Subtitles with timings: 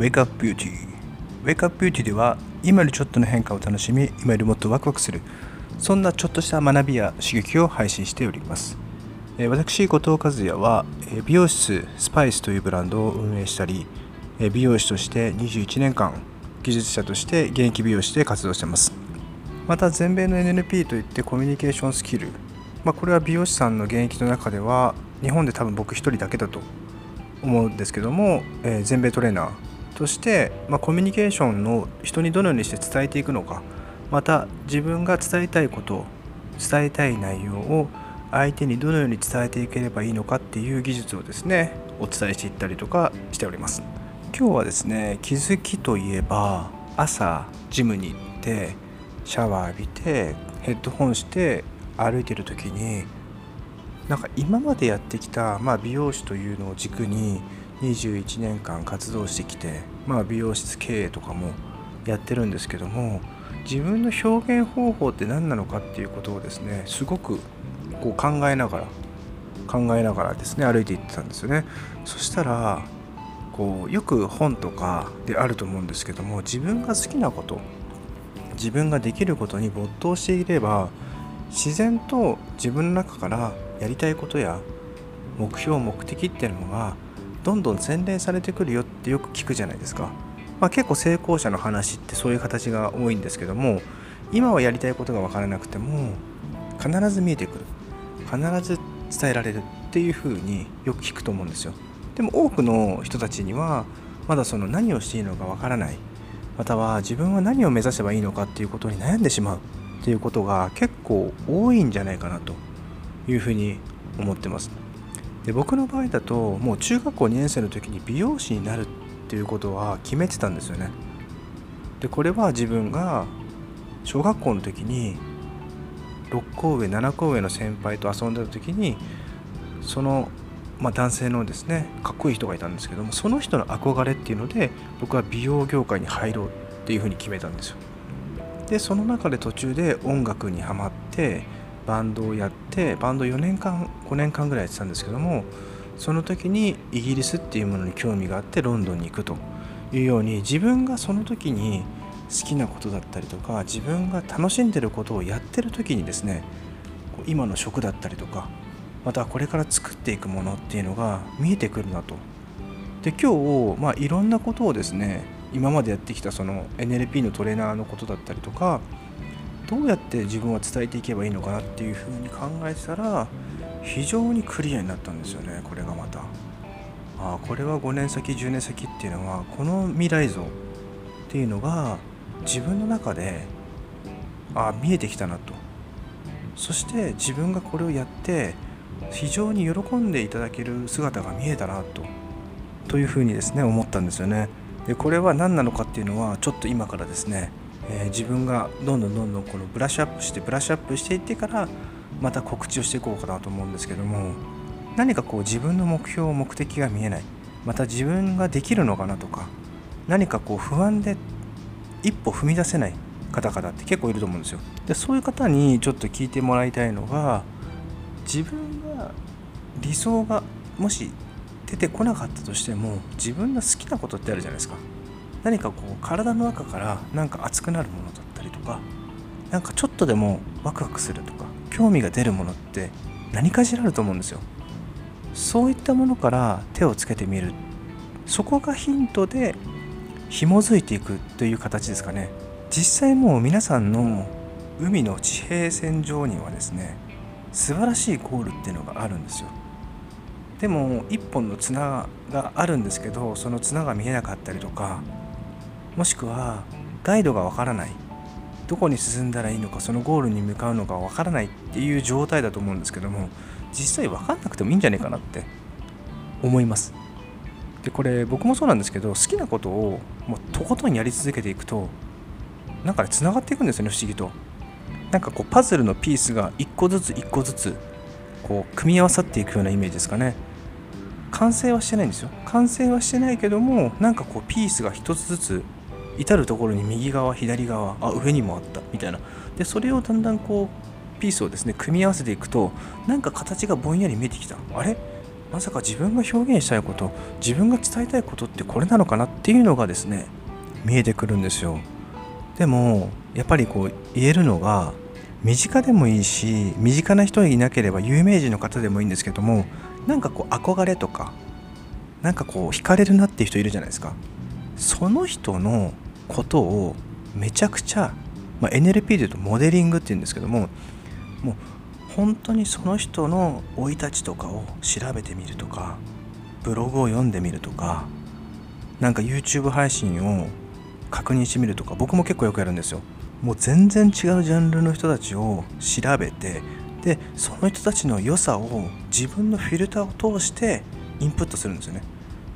[0.00, 0.70] Wake Up Beauty
[1.44, 5.20] Wake Up Beauty では今よりちょっとの変化を楽しみ今よりもっとワクワクする
[5.78, 8.78] そんなちょっとした学びや刺激を配信しております。
[9.38, 10.86] 私後藤和也は
[11.26, 13.86] 美容室スパイスというブランドを運営したり
[14.52, 16.14] 美容師として21年間
[16.62, 18.94] 技術者として現役美容師で活動してます。
[19.68, 22.28] また全米の NLP といってコミュニケーションスキル、
[22.84, 26.62] まあ、これは美容師さんの現役の中では日本で多分僕一人だけだと
[27.42, 29.69] 思うんですけども、え全米トレーナー
[30.00, 33.62] として、まあ、コミュニケーションを人にどのようにして伝えていくのか
[34.10, 36.06] また自分が伝えたいこと
[36.58, 37.86] 伝えたい内容を
[38.30, 43.82] 相手にどのように伝えていければいいのかっていう技術をですねお伝えしていったりとかしております。
[44.34, 48.76] 今日はですね気づきといえば朝ジムに行って
[49.26, 51.62] シャワー浴びてヘッドホンして
[51.98, 53.04] 歩いてる時に
[54.08, 57.42] なんか今までやってきた、まあ、美容師というのを軸に
[57.80, 61.50] 21年間活動してきて、まあ、美容室経営とかも
[62.06, 63.20] やってるんですけども
[63.64, 67.38] 自分の表現方法って何なのかっていうことをですねすごく
[68.00, 68.84] こう考えながら
[69.66, 71.64] 考えながらですね歩いていってたんですよね。
[72.04, 72.82] そしたら
[73.52, 77.60] こうよく本とかであると思うんですけども自分が好きなこと
[78.54, 80.88] 自分ができることに没頭していれば
[81.50, 84.58] 自然と自分の中からやりたいことや
[85.38, 86.96] 目標目的っていうのが
[87.44, 90.10] どんどん洗練されてくるよってよく聞くじゃないですか、
[90.60, 93.80] まあ、結構成功者の話ってそういう形が多いんですけども
[94.32, 96.12] 今はやりたいことが分からなくても
[96.80, 97.64] 必ず見えてくる。
[98.30, 98.78] 必ず
[99.10, 101.72] 伝えられるっていうふうによく聞くと思うんですよ。
[102.14, 103.84] でも多くの人たちには
[104.28, 105.96] まだその何をしていいのか分からない。
[106.56, 109.56] または自分は何を目指せばいいのかっていうことに悩んでしまう。
[110.00, 112.54] っていうことが結構多いんじゃないかなと
[113.28, 113.78] いうふうに
[114.18, 114.70] 思ってます。
[115.44, 118.88] で僕の場合だともう中学校2年生の時に美容師になるっ
[119.28, 120.90] ていうことは決めてたんですよね。
[122.00, 123.26] でこれは自分が
[124.04, 125.16] 小学校の時に
[126.30, 128.96] 6校上7校上の先輩と遊んでた時に
[129.82, 130.28] その、
[130.78, 134.70] まあ、男性のですねかっこいい人がいたんですけどもその人の憧れっていうので
[135.00, 136.50] 僕は美容業界に入ろうっ
[136.86, 137.76] ていうふうに決めたんですよ。
[138.68, 141.42] でその中で途中で音楽にはまって
[141.90, 145.42] バンドをやってバンド4年間5年間ぐらいやってたんですけども
[145.98, 149.36] その時にイギリスっていうものに興味があってロンドンに行くと
[149.92, 151.82] いうように自分がその時に
[152.28, 156.44] 好きなことだったりとか自分が楽しんでることをやってる時にですね
[157.26, 158.48] 今の職だったりとか
[159.04, 162.14] またこれから作っていくものっていうのが見えてくるなと。
[163.02, 168.80] で今日、まあ、いろんなことをですね今までやってきたその NLP のトレーナーのことだったりとか
[169.70, 173.28] どうやって自分は伝えていけばいいのかなっていうふうに考えてたら
[173.84, 176.20] 非常にクリアになったんですよねこれがまた。
[177.22, 180.44] あこれは5年先10年先っていうのはこの未来像っ
[181.28, 181.98] ていうのが
[182.42, 183.42] 自分の中で
[184.54, 185.54] ああ見えてきたなと。
[186.56, 188.54] そして自分がこれをやって
[189.12, 192.02] 非常に喜んでいただける姿が見えたなと。
[192.88, 194.48] というふうにですね思ったんですよね。
[194.88, 197.52] でこれは何なのかっていうのはちょっと今からですね、
[197.90, 201.68] えー自分がどんどんどんどんこのブラッシュアップしてブラッシュアップしていってから
[202.20, 204.32] また告知をしていこうかなと思うんですけども
[204.96, 207.22] 何かこう自分の目標目的が見えない。
[207.64, 209.46] また自分ができるのかなとか
[210.08, 211.16] 何かこう不安で
[212.02, 212.94] 一歩踏み出せない
[213.32, 214.60] 方々って結構いると思うんですよ。
[214.86, 217.42] でそういう方にちょっと聞いてもらいたいのが
[218.22, 219.12] 自分が
[219.80, 220.42] 理想が
[220.78, 221.10] もし
[221.66, 224.74] 出てこなかったとしても自分の好きなことってあるじゃないですか。
[225.42, 228.78] 何かこう体の中からなんか熱くなるものだったりとか
[229.50, 232.90] なんかちょっとでもワクワクするとか興味が出るものって
[233.32, 234.40] 何かしらあると思うんですよ。
[235.34, 237.52] そういったものから手をつけてみる。
[238.26, 239.54] そこがヒントで
[240.28, 242.30] 紐づいていくという形ですかね。
[242.70, 244.28] 実際もう皆さんの
[244.80, 246.96] 海の地平線上にはですね
[247.52, 249.48] 素晴らしいゴールっていうのがあるんですよ。
[250.60, 255.00] でも一本の綱があるんですけどその綱が見えなかったりとか
[255.96, 256.62] もしくは
[257.02, 257.90] ガイドがわからない。
[258.70, 263.28] どこに進んだらいいのかそのゴールに向かうのかわからないっていう状態だと思うんですけども
[263.72, 265.42] 実際分かんなくてもいいんじゃないかなって
[266.40, 266.94] 思います。
[267.82, 271.88] でこれ僕もそうなんですけど好きなことをもうとことんやり続けていくと
[272.84, 274.30] なんかねつながっていくんですよね不思議と。
[275.10, 277.74] なんかこうパズルのピースが一個ずつ一個ずつ
[278.44, 280.36] こう組み合わさっていくようなイメージですかね。
[281.32, 282.30] 完成はしてないんですよ。
[282.44, 285.62] 完成はしてないけどもなんかこうピースが一つずつ
[286.18, 289.18] 至る所に右側左側あ上にもあったみたいな。
[289.56, 290.68] でそれをだんだんこ
[291.18, 292.72] うピースをですね組み合わせていくと
[293.06, 294.56] なんか形がぼんやり見えてきた。
[294.74, 294.96] あれ？
[295.52, 297.10] まさか自分が表現したいこと
[297.44, 300.26] 自分が伝えたいことってこれなのかなっていうのがですね
[300.84, 301.80] 見えてくるんですよ。
[302.56, 304.92] でもやっぱりこう言えるのが
[305.42, 309.64] 身近でもいいし身近な人にいなければ有名人の方でもいいんですけども
[310.06, 311.32] なんかこう憧れとか
[312.22, 314.12] なんかこう惹かれるなっていう人いるじゃないですか。
[314.80, 315.92] その人の
[316.26, 316.96] ことを
[317.34, 318.14] めちゃくちゃ、
[318.60, 320.68] まあ、NLP で言うとモデリングっていうんですけども
[321.42, 321.54] もう
[322.16, 325.98] 本当にその人の生い立ちとかを調べてみるとか
[326.62, 328.06] ブログを読んでみるとか
[329.00, 330.48] なんか YouTube 配信を
[331.10, 333.00] 確認してみるとか僕も結構よくやるんですよ。
[333.42, 336.62] もう全然違うジャンルの人たちを調べて
[337.02, 340.82] でその人たちの良さを自分のフィルターを通して
[341.20, 342.02] インプットするんですよね。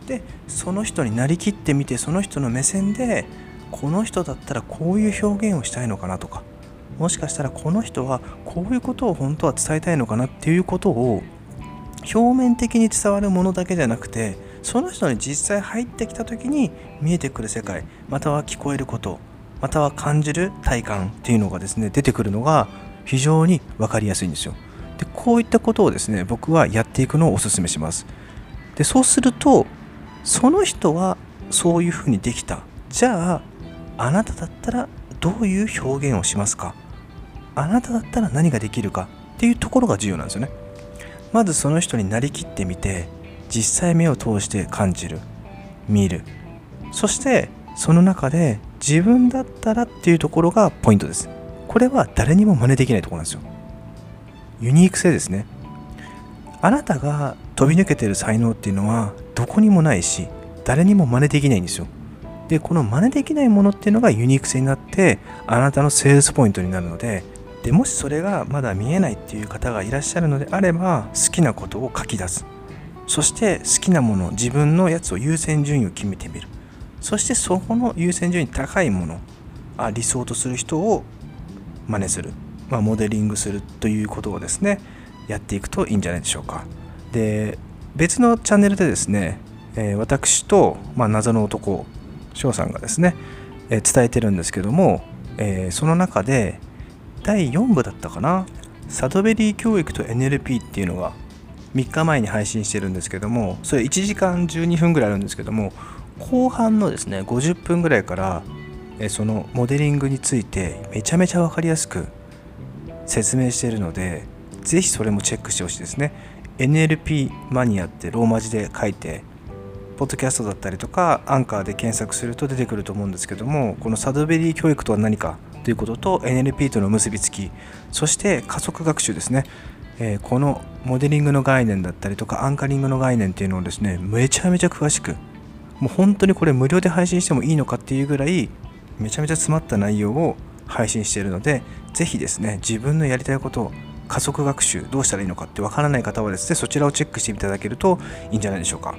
[0.07, 3.25] でその人になりきってみてその人の目線で
[3.71, 6.43] この人だったらこういう表現をしたいのかなとか
[6.99, 11.23] もしかしたらこの人はこういうことを本当は伝えたいのかなっていうことを
[12.03, 16.71] 表面的に伝わるものだけじゃなくてその人に実際入ってきた時に
[17.01, 19.19] 見えてくる世界または聞こえること
[19.61, 22.69] または感じる体感っていうのがですね出てくるのが
[23.05, 24.55] 非常に分かりやすいんですよ。
[24.99, 28.07] でこういったことをですね僕はやっていくのをお勧めします。
[28.77, 29.67] でそうすると
[30.25, 31.17] その人は
[31.51, 32.61] そういうふうにできた。
[32.89, 33.43] じゃあ
[33.99, 34.89] あなただったら
[35.21, 36.75] どういう表現をしますか？
[37.55, 39.09] あなただったら何ができるか？
[39.37, 40.51] っていうところが重要なんですよね。
[41.33, 43.09] まずその人になりきってみて
[43.49, 45.21] 実際目を通して感じる
[45.89, 46.23] 見る。
[46.93, 51.29] そしてその中で自分だったらっていうところがポイントです。
[51.69, 53.41] これは誰にも真似できないところなんですよ。
[54.61, 55.45] ユニーク性ですね。
[56.63, 60.29] あなたが飛び抜けてる才能っていうのはどこにもないし
[60.65, 61.87] 誰にも真似できないんですよ。
[62.49, 67.25] でこの真似できないものっていうのがユニーク性になってあなたのセールスポイントになるので
[67.63, 72.45] でもしそれがまだ見えないっていう方がいらっしゃるのであれば好きなことを書き出す。
[73.07, 76.49] そして好きなもの自分のやつを優先順位を決めてみる。
[77.01, 79.21] そしてそこの優先順位高いもの
[79.77, 81.03] あ理想とする人を
[81.87, 82.33] 真似する、
[82.71, 84.81] まあ、モデリングするということをですね
[85.29, 86.65] やっていくといいんじゃないでしょうか。
[87.13, 87.59] で
[87.97, 89.39] 別のチャンネルでですね、
[89.77, 91.87] えー、私と、まあ、謎の男
[92.33, 93.15] 翔さんがですね、
[93.71, 95.05] えー、伝えてるんですけども、
[95.39, 96.59] えー、その中で
[97.23, 98.47] 第4部だったかな
[98.89, 101.13] サドベリー教育と NLP っていうのが
[101.75, 105.73] 3日前に配信してるんですけどもそれ1時間12分ぐらいあるんですけども
[106.19, 108.43] 後半のですね50分ぐらいから
[109.09, 112.07] そのモデリングについてめちゃめちゃ分かりやすく
[113.07, 114.25] 説明しているので
[114.63, 116.34] ぜひそれもチェックしてほしいですね。
[116.59, 119.23] NLP マニアってローマ字で書いて
[119.97, 127.51] ポッドキャストだったりとかアンカーで検索すると出てくると思うんですけどもこのサドベリー教育とは何かということと NLP との結びつき
[127.91, 129.45] そして加速学習ですね、
[129.99, 135.17] えー、このモデリングの概念だったりとかアンカリングの概念っていうのをですねめちゃめちゃ詳しく
[135.81, 138.49] もう本当にこれ無料で配信してもいいのかっていうぐらい
[138.99, 140.37] めちゃめちゃ詰まった内容を
[140.67, 141.63] 配信しているので
[141.95, 143.73] ぜひですね自分のやりたいことを
[144.09, 147.99] 加速学習どうしたらいいのかってわからない方はですねそちらをチェックしていただけると
[148.31, 148.95] いいんじゃないでしょうか。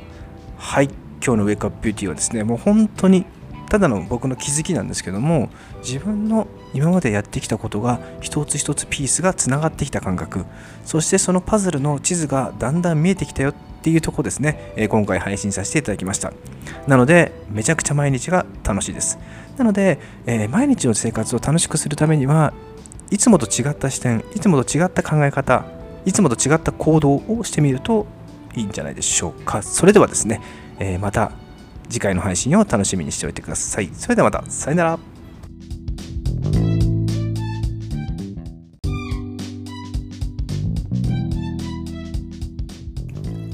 [0.58, 0.90] はい。
[1.26, 3.26] 今日のウェイクアップビューティーはですねもう本当に
[3.70, 5.50] ただの僕の気づきなんですけども
[5.80, 10.46] 自分の今までやってきたことが一つ一つピースがつながってきた感覚
[10.84, 16.34] そしてそのパズルの地図がだんだん見えてきたよっていうとこですね、え今回配信させていただきました。
[16.88, 19.20] なのでめちゃくちゃ毎日が楽しいです。
[19.58, 22.52] なので、えー、毎日の生活を楽しくするためには
[23.12, 25.66] いつもと違った視点いつもと違った考え方
[26.06, 28.08] いつもと違った行動をしてみると
[28.56, 30.42] いいんじゃないでしょうかそれではですね、
[30.80, 31.32] えー、また
[31.90, 33.90] 次回の配信を楽しみにしておいてください。
[33.94, 35.00] それではまた、さよなら。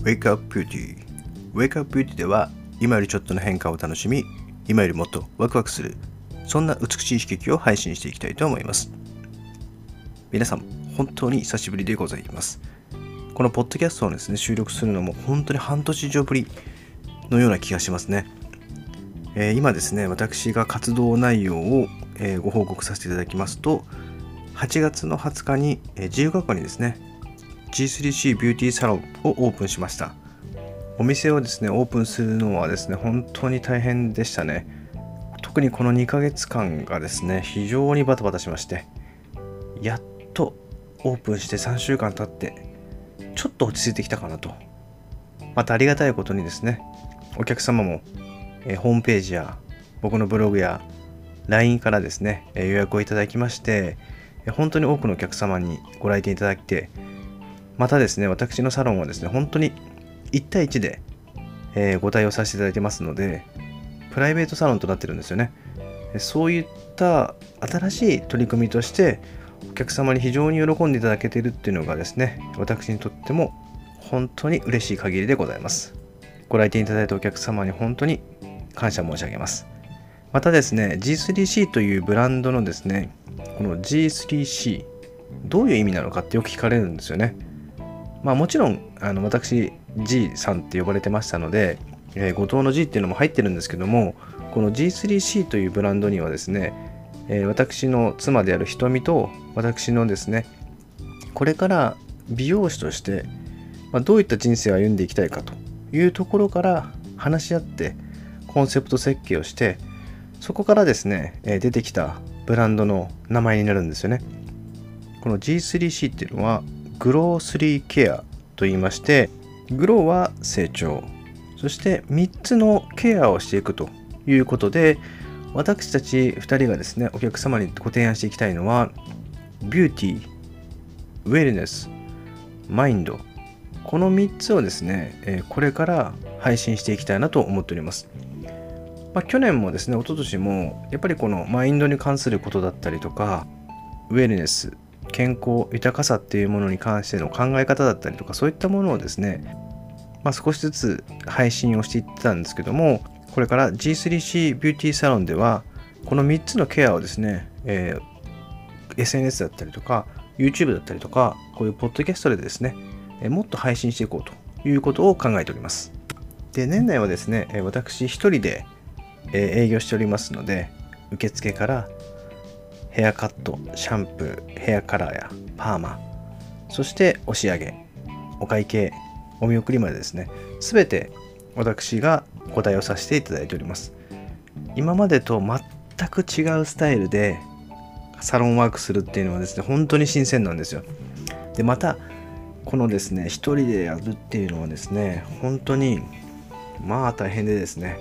[0.03, 0.97] Wake Up Beauty
[1.53, 4.23] Wake Up Beauty では今よりちょっとの変化を楽しみ
[4.67, 5.95] 今よりもっとワクワクする
[6.47, 8.91] そんな美しい刺激を配信していきたいと思います
[10.31, 10.63] 皆さん
[10.97, 12.59] 本当に久しぶりでございます
[13.33, 16.47] このポッドキャストをですね収録するのも本当に半年以上ぶり
[17.31, 18.27] のような気がしますね。
[19.35, 23.85] えー、今ですね、私が活動内容を、えー、ご報告させていただきますと、
[24.55, 26.97] 8月の20日に、えー、自由学校にですね、
[27.71, 30.13] G3C ビューティーサロンをオープンしました。
[30.99, 34.67] お店をですね、オープンするのはですね、本当に大変でしたね。
[35.41, 38.85] 特にこの2ヶ月間がですね、非常にバタバタしまして、
[39.81, 40.01] やっ
[40.33, 40.55] と
[41.03, 42.53] オープンして3週間経って、
[43.35, 44.53] ちょっと落ち着いてきたかなと。
[45.55, 46.81] またありがたいことにですね、
[47.37, 48.01] お客様も、
[48.65, 49.57] え、ホームページや
[50.01, 50.81] 僕のブログや
[51.47, 53.97] LINE からですね、え、予約をいただきまして、
[54.45, 56.89] え本当に多くのお客様にご来店いただいて、
[57.77, 59.71] またですね、私のサロンはですね、本当に
[60.31, 61.01] 1対1で、
[61.75, 63.43] え、ご対応させていただいてますので
[64.11, 65.51] プライベートサロンとなってるんですよね
[66.17, 69.19] そういった新しい取り組みとして
[69.69, 73.53] お客様に非常に喜んでいただけているっていうのがですね私にとっても
[73.99, 75.93] 本当に嬉しい限りでございます。
[76.49, 78.21] ご来店いただいたお客様に本当に
[78.75, 79.67] 感謝申し上げます。
[80.33, 83.13] またですね G3C というブランドのですね
[83.57, 84.85] この G3C
[85.45, 87.35] どういう意味なのかってよく聞かれるんですよね。
[88.23, 91.77] まあもちろんあの私 G さんって呼ばれてましたので、
[92.15, 94.15] えー、後藤の G っていうのも入ってるんですけども
[94.51, 96.73] この G3C というブランドにはですね、
[97.31, 100.45] え、私の妻である瞳と私のですね
[101.33, 101.95] これから
[102.29, 103.25] 美容師として、
[103.93, 105.53] ま、どういった人生を歩んでいきたいかと
[105.93, 107.95] いうところから話し合って
[108.47, 109.77] コンセプト設計をして
[110.41, 114.19] そこからですね、え、出てきたブランドの名前になるんですよね。
[115.21, 116.63] この G3C っていうのは
[116.99, 118.23] グロースリーケア
[118.55, 119.29] と言いまして
[119.71, 121.03] グローは成長。
[121.57, 123.89] そして3つのケアをしていくと
[124.25, 124.97] いうことで
[125.53, 128.91] 私たち2人がですねお客様にご提案していきたいのは
[129.63, 130.27] ビューティー
[131.25, 131.89] ウェルネス
[132.69, 133.19] マインド
[133.83, 138.07] この3つをですねこれから配信していきたいなと思っております、
[139.13, 143.45] まあ、去年もですね一昨年もやっぱりこのマインドに関することだったりとか
[144.09, 144.73] ウェルネス
[145.11, 149.43] 健康豊かさっていうものに関しての考え方だったりとかそういったものをですね、
[150.23, 153.03] まあ、少しずつ配信をしていってたんですけども
[153.33, 155.63] これから G3C ビューティーサロンでは
[156.05, 160.05] この3つのケアをですね、えー、SNS だったりとか
[160.37, 162.75] YouTube だったりとかこういうポッドキャストでですね、
[163.21, 165.91] えもっと配信していこうということを考えております。
[166.53, 168.65] で年内はですね私一人で
[169.33, 170.69] 営業しておりますので
[171.11, 171.87] 受付から
[172.89, 175.99] ヘアカットシャンプーヘアカラーやパーマ
[176.69, 177.73] そして押し上げ
[178.39, 178.91] お会計
[179.39, 181.11] お見送りまでですね全て
[181.55, 183.93] 私がお答えをさせていただいております。
[184.75, 187.39] 今までと全く違うスタイルで
[188.21, 190.83] サロンワークするっていうのはですね本当に新鮮なんですよ。
[191.55, 191.97] でまた
[192.65, 196.01] このですね一人でやるっていうのはですね本当に
[196.85, 197.97] まあ大変でですね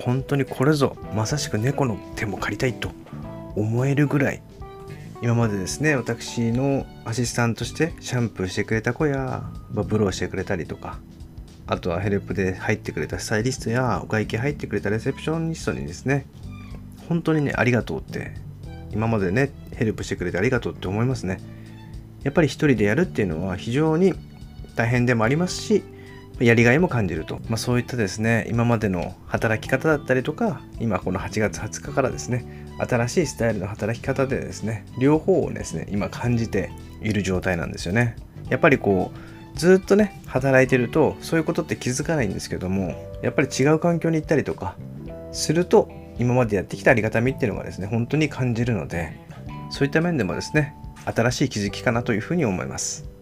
[0.00, 2.90] 本当にこれぞまさしく猫の手も借りたいと
[3.56, 4.42] 思えるぐらい
[5.22, 10.98] 今までですね私のアシスタントとしてシャンプーしてくれた子やブローしてくれたりとか
[11.66, 16.26] あとはヘルプで入ってくれたスタイリストやお会計入ってくれたレセプショニストにですね
[17.08, 18.32] 本当にねありがとうって
[18.92, 21.40] 今までねヘルプしてくれてありがとうって思いますね。
[22.22, 24.14] やっぱり一人でやるっていうのは非常に
[24.74, 25.84] 大変でもありますし
[26.40, 36.70] やりがいも感じると、まあ、そういったですね今までの働き方だったりとか今この8月20日からですね新しいスタイルの働き方でですね両方をですね今感じて
[37.00, 38.16] いる状態なんですよね。
[38.50, 44.76] やっぱりこうずっとね働いてるとそういうことって気づかないんですけどもやっぱり違う環境に行ったりとか
[45.32, 49.18] すると今までやってきたありがたみっていうのがですね本当に感じるので
[49.70, 50.74] そういった面でもですね
[51.06, 53.16] 新しい気づきかなというふうに思います。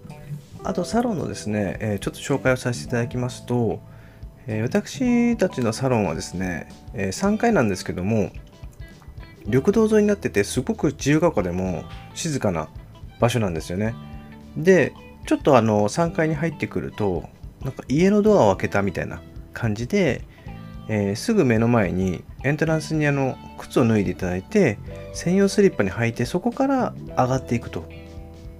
[0.65, 3.81] あとサロンのですね、えちょっと紹介をさせていただきますと、
[4.47, 8.31] え私たちのサロンはですね、え3階なんですけども
[9.45, 12.69] 緑道沿いになっててすごく自由が丘でも静かな
[13.21, 13.95] 場所なんですよね。
[14.57, 14.95] で
[15.27, 17.29] ちょっとあの3階に入ってくると
[17.63, 20.23] なんか家のドアを開けたみたいな感じで、
[20.89, 24.79] えー、すぐ目の前にエントランスにあの靴を脱いでいただいて
[25.15, 27.85] 専用スリッパに履いてそこから上がっていくと。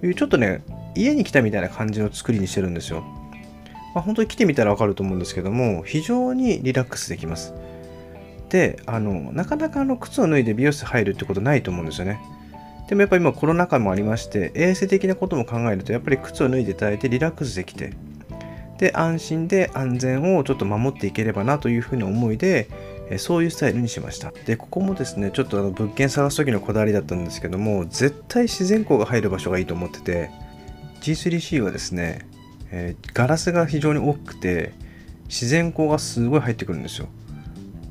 [0.03, 0.63] いうちょっとね
[0.95, 3.01] 家に来たみたいな感じの作りにしてるんですよ、
[3.93, 7.53] まあ、本当に来てみたらわかると思うんですけども非常にリラックスできます。
[8.49, 12.19] であのなかなかあの靴を脱いで美容室入るってことないと思うんですよね。
[12.87, 17.93] でもやっぱり今コロナ禍もありまして衛生的なことも考えるとやっぱり靴を脱いでいただいてリラックスできて
[18.77, 22.69] で安心で安全をちょっと守っていければなというふうな思いで
[23.17, 24.31] そういうスタイルにしました。
[24.31, 30.31] でここもですねちょっとあの物件探す時のこだわりだったんですけども絶対自然光が入る場所がいいと思ってて
[31.01, 32.27] G3C はですね、
[32.71, 34.73] えー、ガラスが非常に大きくて
[35.25, 37.07] 自然光がすごい入ってくるんですよ。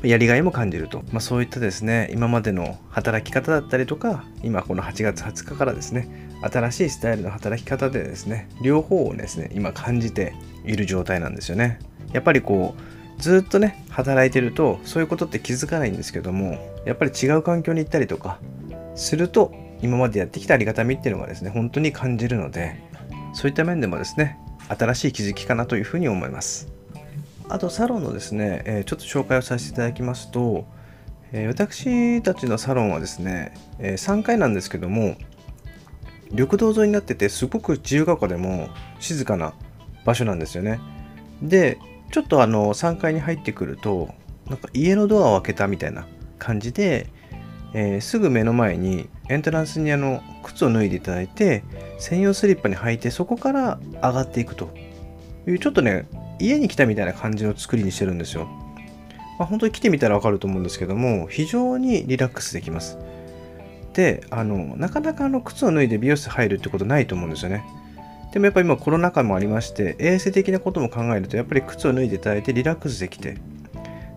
[0.03, 11.79] やりがいも感じると、まあ、そういったですね今までの働き方だったりとか今この8月20日からですね新しいスタイルの働き方でですね両方をですね今感じている状態なんですよね。
[12.13, 18.39] やっぱりこうずっとね働いてるとそういうことって気づかないんですけどもやっぱり違う環境に行ったりとか
[18.95, 22.81] すると今までやってきたありがたみっていうのがですね本当に感じるので
[23.33, 26.79] そういった面でもですね新しい気づきかなというふうに思います。
[27.49, 30.67] あとサロンのですね、えちょっと紹介をさせていただきますと、
[31.31, 35.15] え私たちのサロンはですね、え3階なんですけども
[36.29, 39.53] 緑道沿いになっててすごく自由が丘でも静かな
[40.05, 40.79] 場所なんですよね。
[41.41, 41.79] で
[42.11, 44.13] ちょっとあの3階に入ってくると
[44.47, 47.07] なんか家のドアを開けたみたいな感じで、
[47.73, 51.63] えー、すぐ目の前にエントランスにあの靴を脱いでいただいて
[51.99, 54.69] 専用スリッパに履いてそこから上がっていくと
[55.47, 56.07] いうちょっとね
[56.39, 58.47] 家に来たみたいな感じの作りにしてるんですよ。
[59.39, 62.97] まあ、本当に来てみたらわかると思うんですけども、非常にリラックスできます。
[63.93, 67.63] で、あの、なかなかあの靴を脱いで美容室入るってことないと思うんですよね。
[68.33, 73.37] でもやっぱり今コロナ禍もありまして、衛生的なことも考えると、やっぱり靴を脱いでいただいてリラックスできて、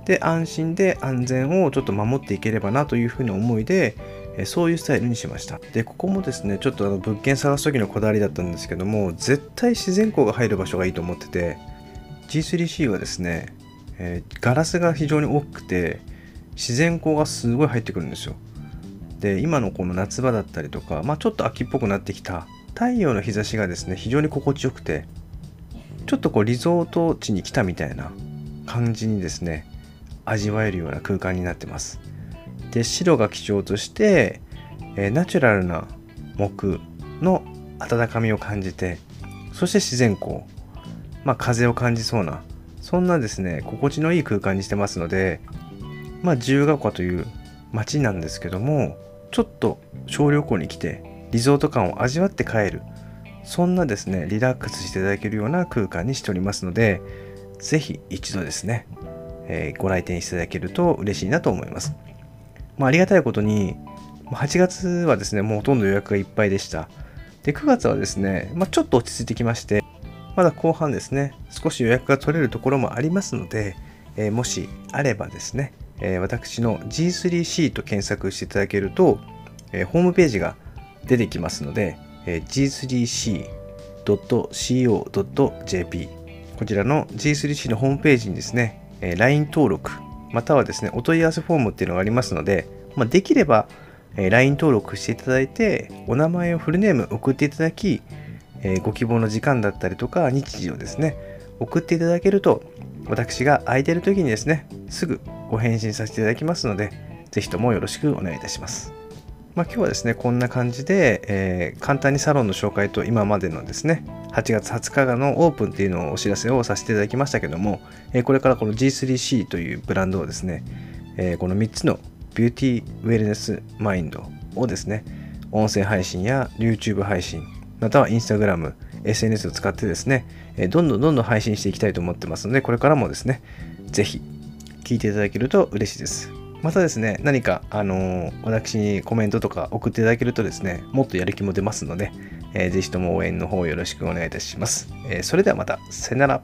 [0.05, 3.97] で、安心で安全をちょっと守っていければなというふうな思いで、
[4.45, 5.59] そういうスタイルにしました。
[5.73, 11.57] で、ここもですね、ちょっとあの物件探す時のこだわりだったんですけども、絶対自然光が入る場所がいいと思ってて、
[12.29, 13.55] G3C はですね、
[13.99, 16.01] えー、ガラスが非常に大きくて
[16.55, 18.35] 自然光がすごい入ってくるんですよ
[19.21, 25.07] で今のこの夏場だったりとか、まあ、ちょっと秋っぽくなってきた太陽の日差しがですね非常に心地よくて
[26.07, 28.13] ちょっとこうリゾート地に来たみたいな
[28.67, 29.67] 感じにですね
[30.25, 32.01] 味わえるような空間になってます。
[32.71, 34.41] で白が基調として、
[34.97, 35.87] え、ナチュラルな
[36.39, 36.81] 木
[37.21, 37.43] の
[37.79, 38.99] 温かみを感じて
[39.53, 40.41] そして自然光
[41.25, 42.43] まあ、風を感じそうな
[42.81, 45.41] そんなですね心地のいい空間にしてますので
[46.23, 47.27] まあ自由が丘という
[47.73, 48.97] 街なんですけども
[49.31, 52.83] ちょっと小旅行に来てリゾート感を味わって帰る。
[53.45, 57.03] そんなですねリラックスしていただけるような空間にしておりますので
[57.59, 58.87] 是非一度ですね、
[59.49, 61.97] えー、ご来店していただけると嬉しいなと思います、
[62.79, 63.75] まあ、ありがたいことに
[64.27, 66.89] 8月はですねもうほとんど予約がいっぱいでした。
[67.43, 69.83] で9月はですね、まあ、ちょっと落ち着いてきまして
[70.37, 73.77] まだ後半ですね、少し予約が取れるところもありますので、
[74.17, 79.19] えー、もしあればですね、えー、私の G3C と検索していただけると、
[79.73, 80.57] えー、ホームページが
[81.07, 83.49] 出てきますので、え g3c.co.jp
[86.57, 89.91] こちらの G3C のホームページにですね、え LINE 登録
[90.33, 93.67] またはですね、お問い合わせフォームっていうのがありますので、まあ、できれば、
[94.17, 98.03] え LINE 登録していただいて、お名前をフルネーム送っていただき、
[98.63, 101.17] えご希望の時間だったりとか日時をですね
[101.61, 102.63] 送っていただけると
[103.07, 106.91] 私が空いてる時にですねすぐご返信させていただきますので
[107.31, 108.93] 是非ともよろしくお願いいたします。
[109.55, 117.81] まあ、今日はですねこんな感じで、えー、簡単にサロンの紹介と今までのですね8月20日のオープンっていうのをお知らせをさせていただきましたけども、
[118.13, 120.65] えー、これからこの G3C というブランドをですね、
[121.19, 121.99] えー、この3つの
[122.35, 124.25] ビューティーウェルネスマインド
[124.57, 125.05] をですね
[125.51, 127.45] 音声配信や YouTube 配信
[127.83, 130.25] または Instagram、SNS を使ってですね、
[130.71, 133.43] どんどんどんどん配信していきたいと思ってますので、これからもですね、
[133.89, 134.23] ぜひ
[134.85, 136.42] 聞いていただけると嬉しいです。
[136.63, 142.13] またですね、何か、あのー、私にコメントとか送っていただけるとですね、もっとやる気も出ますので、
[142.55, 144.89] えー、ぜひとも応援の方よろしくお願いいたします。
[145.09, 146.43] えー、それではまた、さよなら。